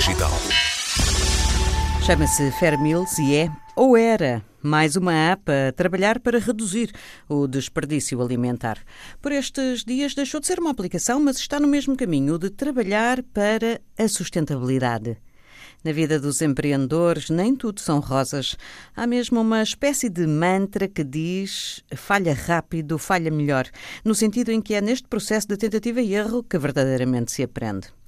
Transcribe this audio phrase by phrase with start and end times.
[0.00, 0.30] digital.
[2.06, 6.90] Chama-se Fairmills e é, ou era, mais uma app a trabalhar para reduzir
[7.28, 8.78] o desperdício alimentar.
[9.20, 13.22] Por estes dias deixou de ser uma aplicação, mas está no mesmo caminho de trabalhar
[13.22, 15.18] para a sustentabilidade.
[15.84, 18.56] Na vida dos empreendedores, nem tudo são rosas.
[18.96, 23.66] Há mesmo uma espécie de mantra que diz falha rápido, falha melhor,
[24.02, 27.99] no sentido em que é neste processo de tentativa e erro que verdadeiramente se aprende.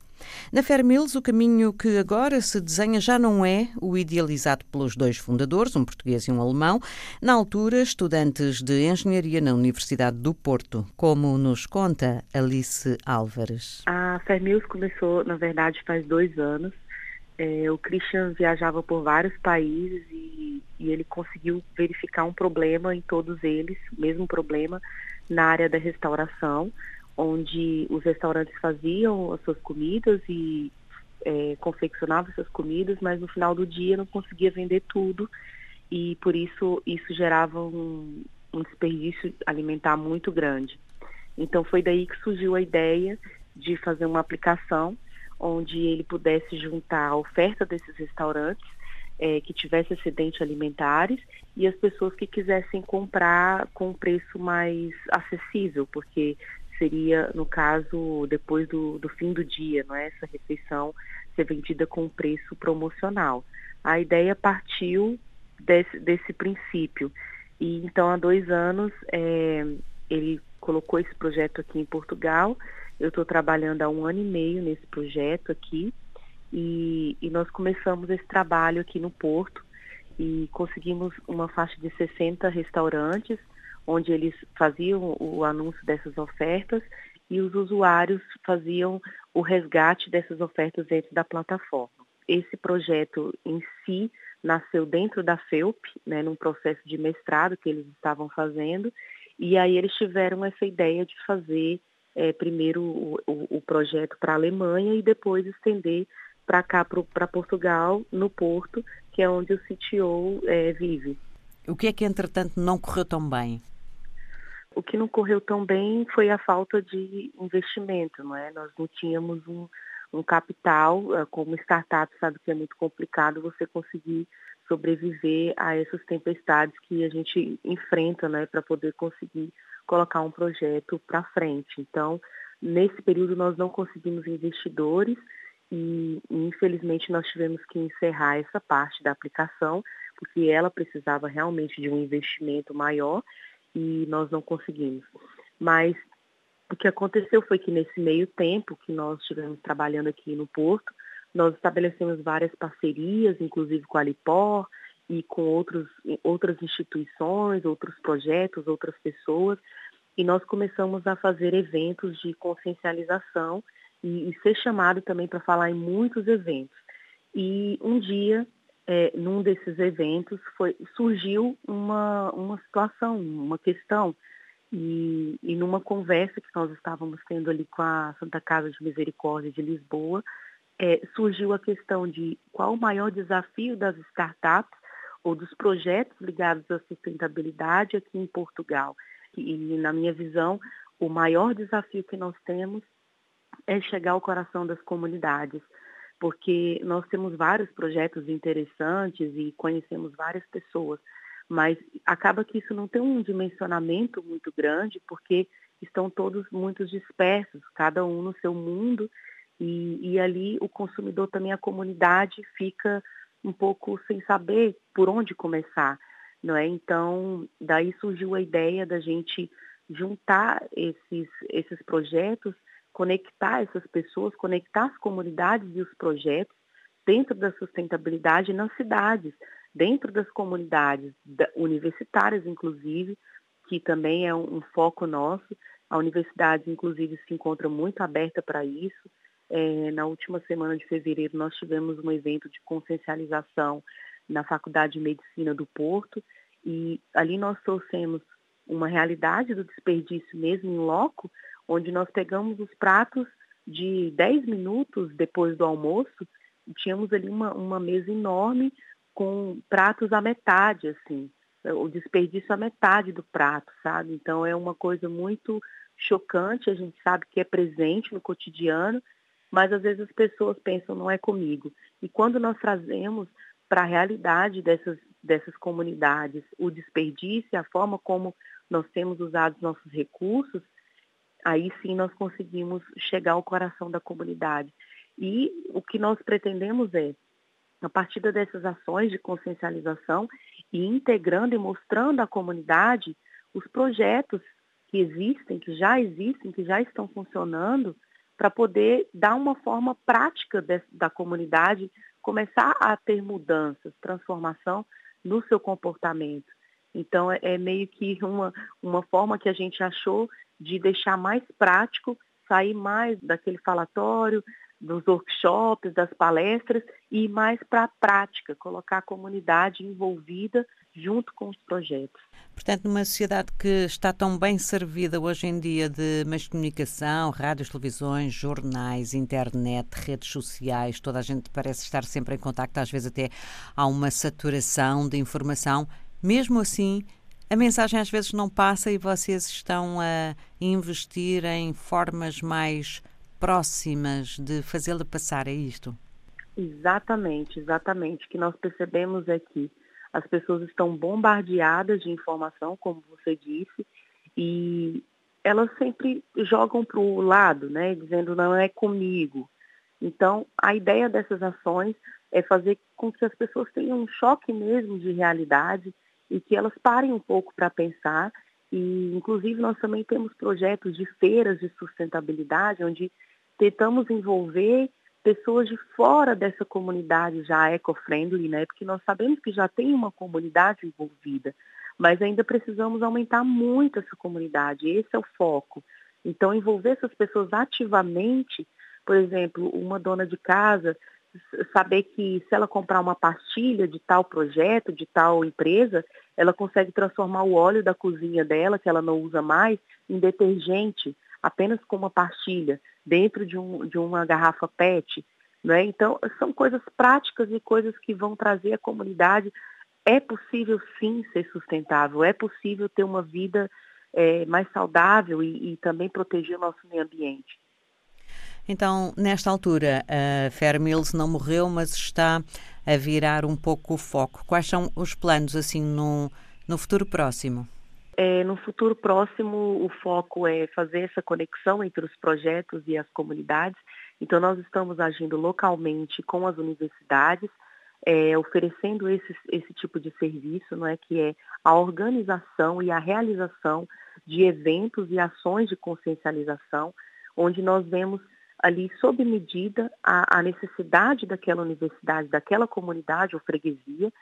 [0.50, 5.18] Na Fairmills, o caminho que agora se desenha já não é o idealizado pelos dois
[5.18, 6.80] fundadores, um português e um alemão,
[7.20, 13.82] na altura estudantes de engenharia na Universidade do Porto, como nos conta Alice Álvares.
[13.86, 16.72] A Fairmills começou, na verdade, faz dois anos.
[17.38, 23.00] É, o Christian viajava por vários países e, e ele conseguiu verificar um problema em
[23.00, 24.80] todos eles, o mesmo problema
[25.28, 26.72] na área da restauração
[27.16, 30.72] onde os restaurantes faziam as suas comidas e
[31.24, 35.30] é, confeccionavam essas comidas, mas no final do dia não conseguia vender tudo
[35.90, 40.78] e por isso isso gerava um, um desperdício alimentar muito grande.
[41.36, 43.18] Então foi daí que surgiu a ideia
[43.54, 44.96] de fazer uma aplicação
[45.38, 48.66] onde ele pudesse juntar a oferta desses restaurantes
[49.18, 51.20] é, que tivesse excedente alimentares
[51.56, 56.36] e as pessoas que quisessem comprar com um preço mais acessível, porque
[56.82, 60.08] seria, no caso, depois do, do fim do dia, não é?
[60.08, 60.92] Essa refeição
[61.36, 63.44] ser vendida com preço promocional.
[63.84, 65.16] A ideia partiu
[65.60, 67.12] desse, desse princípio.
[67.60, 69.64] E então, há dois anos, é,
[70.10, 72.58] ele colocou esse projeto aqui em Portugal.
[72.98, 75.94] Eu estou trabalhando há um ano e meio nesse projeto aqui.
[76.52, 79.64] E, e nós começamos esse trabalho aqui no Porto
[80.18, 83.38] e conseguimos uma faixa de 60 restaurantes
[83.86, 86.82] onde eles faziam o anúncio dessas ofertas
[87.30, 89.00] e os usuários faziam
[89.32, 91.88] o resgate dessas ofertas dentro da plataforma.
[92.28, 94.10] Esse projeto em si
[94.42, 98.92] nasceu dentro da FEUP, né, num processo de mestrado que eles estavam fazendo,
[99.38, 101.80] e aí eles tiveram essa ideia de fazer
[102.14, 106.06] é, primeiro o, o, o projeto para a Alemanha e depois estender
[106.46, 111.16] para cá, para Portugal, no Porto, que é onde o CTO é, vive.
[111.66, 113.62] O que é que, entretanto, não correu tão bem?
[114.74, 118.50] O que não correu tão bem foi a falta de investimento, não é?
[118.52, 119.68] Nós não tínhamos um,
[120.12, 124.28] um capital, eh, como startup, sabe que é muito complicado você conseguir
[124.68, 129.52] sobreviver a essas tempestades que a gente enfrenta, né, para poder conseguir
[129.86, 131.80] colocar um projeto para frente.
[131.80, 132.20] Então,
[132.60, 135.18] nesse período nós não conseguimos investidores
[135.70, 139.82] e, infelizmente nós tivemos que encerrar essa parte da aplicação,
[140.16, 143.22] porque ela precisava realmente de um investimento maior
[143.74, 145.04] e nós não conseguimos.
[145.58, 145.96] Mas
[146.70, 150.92] o que aconteceu foi que nesse meio tempo que nós estivemos trabalhando aqui no Porto,
[151.34, 154.66] nós estabelecemos várias parcerias, inclusive com a Lipor
[155.08, 155.88] e com outros,
[156.22, 159.58] outras instituições, outros projetos, outras pessoas,
[160.16, 163.64] e nós começamos a fazer eventos de consciencialização
[164.02, 166.76] e, e ser chamado também para falar em muitos eventos.
[167.34, 168.46] E um dia
[168.86, 174.14] é, num desses eventos foi, surgiu uma, uma situação, uma questão,
[174.72, 179.52] e, e numa conversa que nós estávamos tendo ali com a Santa Casa de Misericórdia
[179.52, 180.24] de Lisboa,
[180.78, 184.76] é, surgiu a questão de qual o maior desafio das startups
[185.22, 188.96] ou dos projetos ligados à sustentabilidade aqui em Portugal.
[189.36, 190.60] E, na minha visão,
[190.98, 192.82] o maior desafio que nós temos
[193.66, 195.62] é chegar ao coração das comunidades
[196.22, 201.00] porque nós temos vários projetos interessantes e conhecemos várias pessoas,
[201.48, 205.48] mas acaba que isso não tem um dimensionamento muito grande, porque
[205.82, 209.10] estão todos muito dispersos, cada um no seu mundo,
[209.58, 213.02] e, e ali o consumidor também, a comunidade, fica
[213.42, 215.98] um pouco sem saber por onde começar,
[216.40, 216.64] não é?
[216.64, 219.50] Então, daí surgiu a ideia da gente
[219.90, 222.54] juntar esses, esses projetos
[222.92, 226.54] conectar essas pessoas, conectar as comunidades e os projetos
[227.06, 229.34] dentro da sustentabilidade nas cidades,
[229.74, 231.12] dentro das comunidades
[231.56, 233.18] universitárias, inclusive,
[233.68, 235.56] que também é um, foco nosso.
[235.88, 239.10] A universidade, inclusive, se encontra muito aberta para isso.
[239.50, 243.82] É, na última semana de fevereiro, nós tivemos um evento de consciencialização
[244.28, 246.22] na Faculdade de Medicina do Porto
[246.64, 248.22] e ali nós trouxemos
[248.66, 251.30] uma realidade do desperdício mesmo em loco,
[251.68, 253.26] onde nós pegamos os pratos
[253.66, 256.26] de 10 minutos depois do almoço,
[256.78, 258.72] tínhamos ali uma, uma mesa enorme
[259.14, 261.30] com pratos à metade, assim,
[261.64, 264.14] o desperdício à metade do prato, sabe?
[264.14, 265.60] Então é uma coisa muito
[265.96, 269.02] chocante, a gente sabe que é presente no cotidiano
[269.52, 271.70] mas às vezes as pessoas pensam, não é comigo.
[272.00, 273.28] E quando nós trazemos
[273.68, 278.34] para a realidade dessas, dessas comunidades o desperdício, a forma como
[278.70, 280.62] nós temos usado os nossos recursos,
[281.44, 284.72] aí sim nós conseguimos chegar ao coração da comunidade.
[285.18, 287.14] E o que nós pretendemos é,
[287.80, 290.28] a partir dessas ações de consciencialização
[290.72, 293.16] e integrando e mostrando à comunidade
[293.52, 294.40] os projetos
[294.88, 297.96] que existem, que já existem, que já estão funcionando,
[298.36, 301.90] para poder dar uma forma prática de, da comunidade
[302.20, 304.86] começar a ter mudanças, transformação
[305.24, 306.50] no seu comportamento.
[306.94, 308.52] Então, é, é meio que uma,
[308.82, 310.28] uma forma que a gente achou
[310.60, 312.16] de deixar mais prático,
[312.48, 314.42] sair mais daquele falatório,
[314.82, 321.32] dos workshops, das palestras e ir mais para a prática, colocar a comunidade envolvida junto
[321.34, 322.20] com os projetos.
[322.52, 327.68] Portanto, numa sociedade que está tão bem servida hoje em dia de de comunicação, rádios,
[327.68, 333.06] televisões, jornais, internet, redes sociais, toda a gente parece estar sempre em contacto, às vezes
[333.06, 333.30] até
[333.76, 335.86] há uma saturação de informação.
[336.22, 337.02] Mesmo assim,
[337.50, 343.02] a mensagem às vezes não passa e vocês estão a investir em formas mais
[343.40, 345.96] próximas de fazê-la passar, é isto?
[346.56, 348.24] Exatamente, exatamente.
[348.24, 349.68] O que nós percebemos é que
[350.12, 353.84] as pessoas estão bombardeadas de informação, como você disse,
[354.36, 355.02] e
[355.42, 359.50] elas sempre jogam para o lado, né, dizendo não é comigo.
[360.00, 361.96] Então, a ideia dessas ações
[362.30, 365.92] é fazer com que as pessoas tenham um choque mesmo de realidade
[366.32, 368.32] e que elas parem um pouco para pensar.
[368.72, 373.12] E, inclusive, nós também temos projetos de feiras de sustentabilidade, onde
[373.58, 374.88] tentamos envolver
[375.22, 378.64] pessoas de fora dessa comunidade já eco-friendly, né?
[378.64, 381.54] Porque nós sabemos que já tem uma comunidade envolvida,
[381.98, 384.88] mas ainda precisamos aumentar muito essa comunidade.
[384.88, 385.84] Esse é o foco.
[386.24, 388.66] Então, envolver essas pessoas ativamente,
[389.04, 390.96] por exemplo, uma dona de casa
[391.72, 396.04] saber que se ela comprar uma pastilha de tal projeto, de tal empresa,
[396.36, 401.16] ela consegue transformar o óleo da cozinha dela, que ela não usa mais, em detergente,
[401.42, 405.24] apenas com uma pastilha dentro de, um, de uma garrafa PET.
[405.64, 405.84] Né?
[405.84, 409.52] Então, são coisas práticas e coisas que vão trazer a comunidade.
[410.04, 413.70] É possível sim ser sustentável, é possível ter uma vida
[414.12, 417.61] é, mais saudável e, e também proteger o nosso meio ambiente.
[418.72, 422.42] Então, nesta altura, a Fair Mills não morreu, mas está
[422.86, 424.42] a virar um pouco o foco.
[424.46, 426.30] Quais são os planos, assim, no,
[426.66, 427.68] no futuro próximo?
[428.16, 433.06] É, no futuro próximo, o foco é fazer essa conexão entre os projetos e as
[433.12, 433.78] comunidades.
[434.18, 437.50] Então, nós estamos agindo localmente com as universidades,
[438.06, 442.98] é, oferecendo esse, esse tipo de serviço, não é, que é a organização e a
[442.98, 443.86] realização
[444.26, 446.94] de eventos e ações de consciencialização,
[447.36, 448.22] onde nós vemos
[448.62, 454.12] ali sob medida a, a necessidade daquela universidade, daquela comunidade ou freguesia,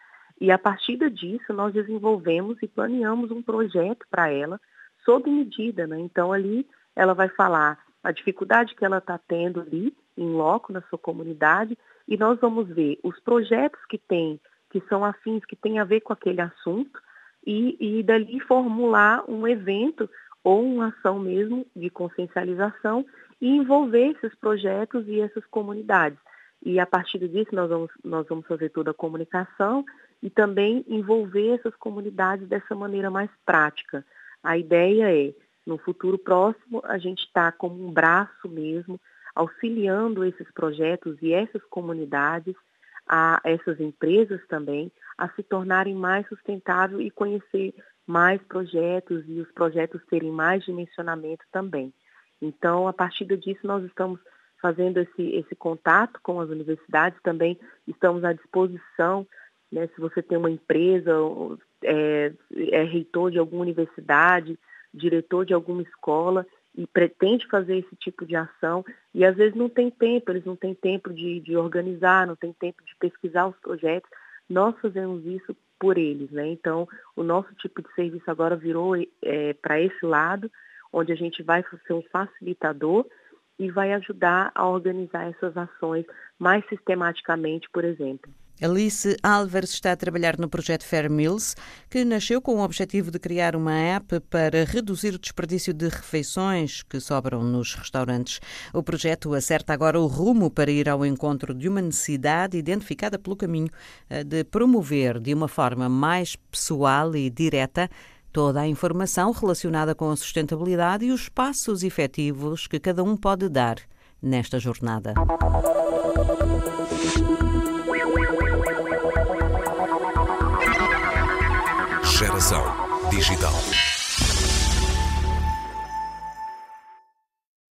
[0.41, 4.59] e a partir disso, nós desenvolvemos e planeamos um projeto para ela
[5.05, 5.87] sob medida.
[5.87, 6.01] Né?
[6.01, 6.67] Então, ali
[6.97, 11.77] ela vai falar a dificuldade que ela está tendo ali, em loco, na sua comunidade,
[12.09, 14.41] e nós vamos ver os projetos que tem,
[14.71, 16.99] que são afins, que têm a ver com aquele assunto,
[17.47, 20.09] e, e dali formular um evento
[20.43, 23.05] ou uma ação mesmo de consciencialização
[23.41, 26.19] e envolver esses projetos e essas comunidades.
[26.63, 29.85] E a partir disso nós vamos, nós vamos fazer toda a comunicação
[30.23, 34.05] e também envolver essas comunidades dessa maneira mais prática.
[34.43, 35.35] A ideia é,
[35.67, 39.01] no futuro próximo, a gente está como um braço mesmo,
[39.35, 42.55] auxiliando esses projetos e essas comunidades,
[43.07, 47.75] a essas empresas também, a se tornarem mais sustentáveis e conhecer
[48.07, 51.93] mais projetos e os projetos terem mais dimensionamento também.
[52.41, 54.21] Então, a partir disso, nós estamos
[54.61, 59.27] fazendo esse, esse contato com as universidades, também estamos à disposição
[59.71, 59.89] né?
[59.95, 61.13] Se você tem uma empresa,
[61.85, 62.33] é,
[62.71, 64.59] é reitor de alguma universidade,
[64.93, 69.69] diretor de alguma escola e pretende fazer esse tipo de ação e às vezes não
[69.69, 73.57] tem tempo, eles não têm tempo de, de organizar, não tem tempo de pesquisar os
[73.59, 74.09] projetos,
[74.49, 76.47] nós fazemos isso por eles, né?
[76.49, 80.51] Então, o nosso tipo de serviço agora virou é, para esse lado,
[80.93, 83.07] onde a gente vai ser um facilitador
[83.59, 86.07] e vai ajudar a organizar essas ações
[86.39, 88.33] mais sistematicamente, por exemplo.
[88.63, 91.57] Alice Álvares está a trabalhar no projeto Fair Mills,
[91.89, 96.83] que nasceu com o objetivo de criar uma app para reduzir o desperdício de refeições
[96.83, 98.39] que sobram nos restaurantes.
[98.75, 103.35] O projeto acerta agora o rumo para ir ao encontro de uma necessidade identificada pelo
[103.35, 103.71] caminho
[104.27, 107.89] de promover de uma forma mais pessoal e direta
[108.33, 113.49] toda a informação relacionada com a sustentabilidade e os passos efetivos que cada um pode
[113.49, 113.77] dar
[114.23, 115.15] nesta jornada.
[122.05, 122.63] Geração
[123.11, 123.90] Digital.